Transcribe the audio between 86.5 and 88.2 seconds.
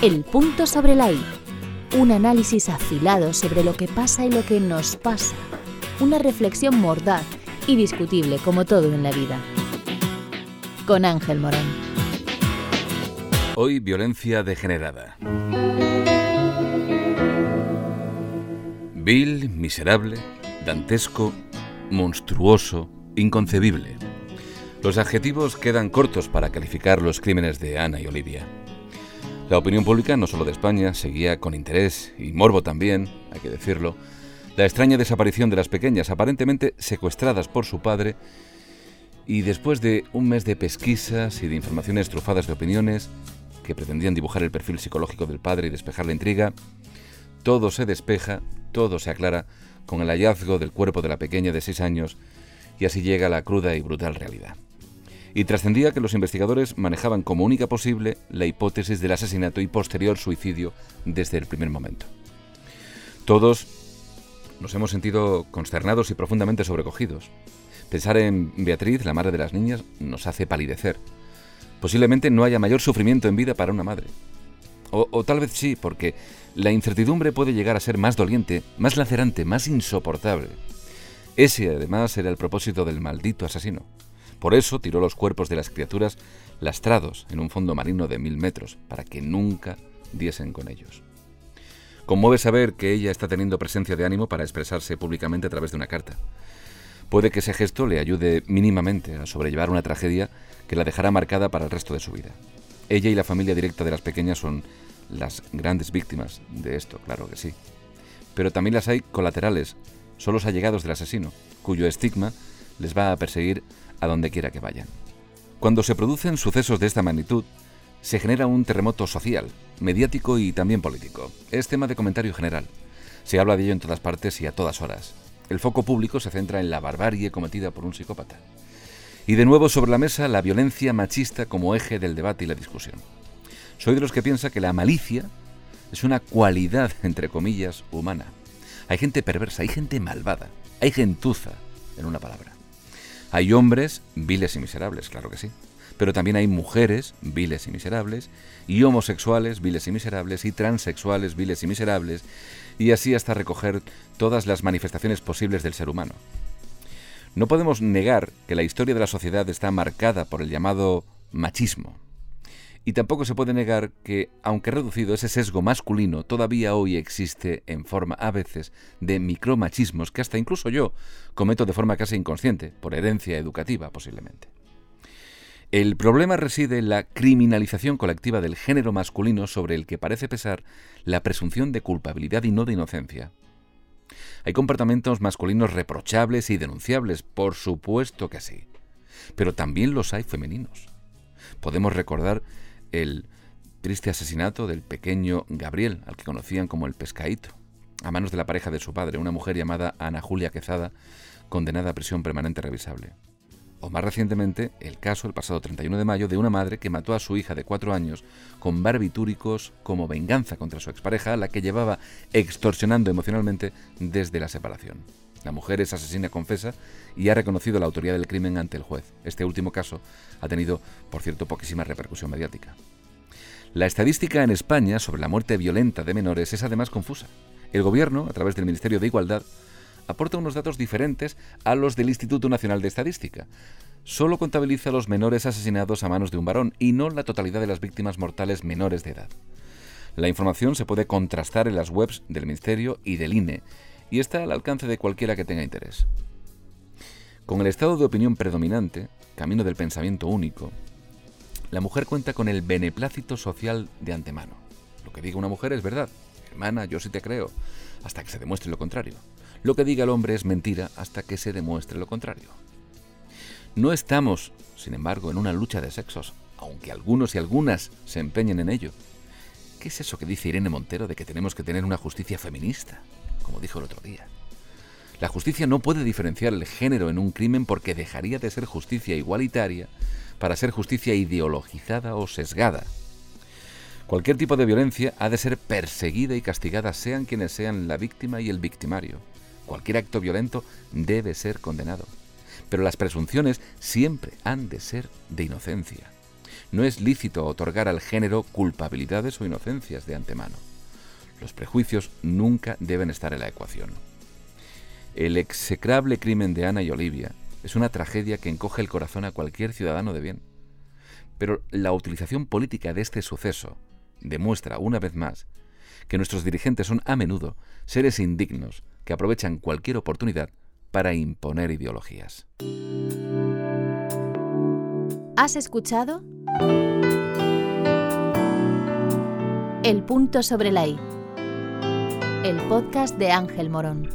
lastrados en un fondo marino de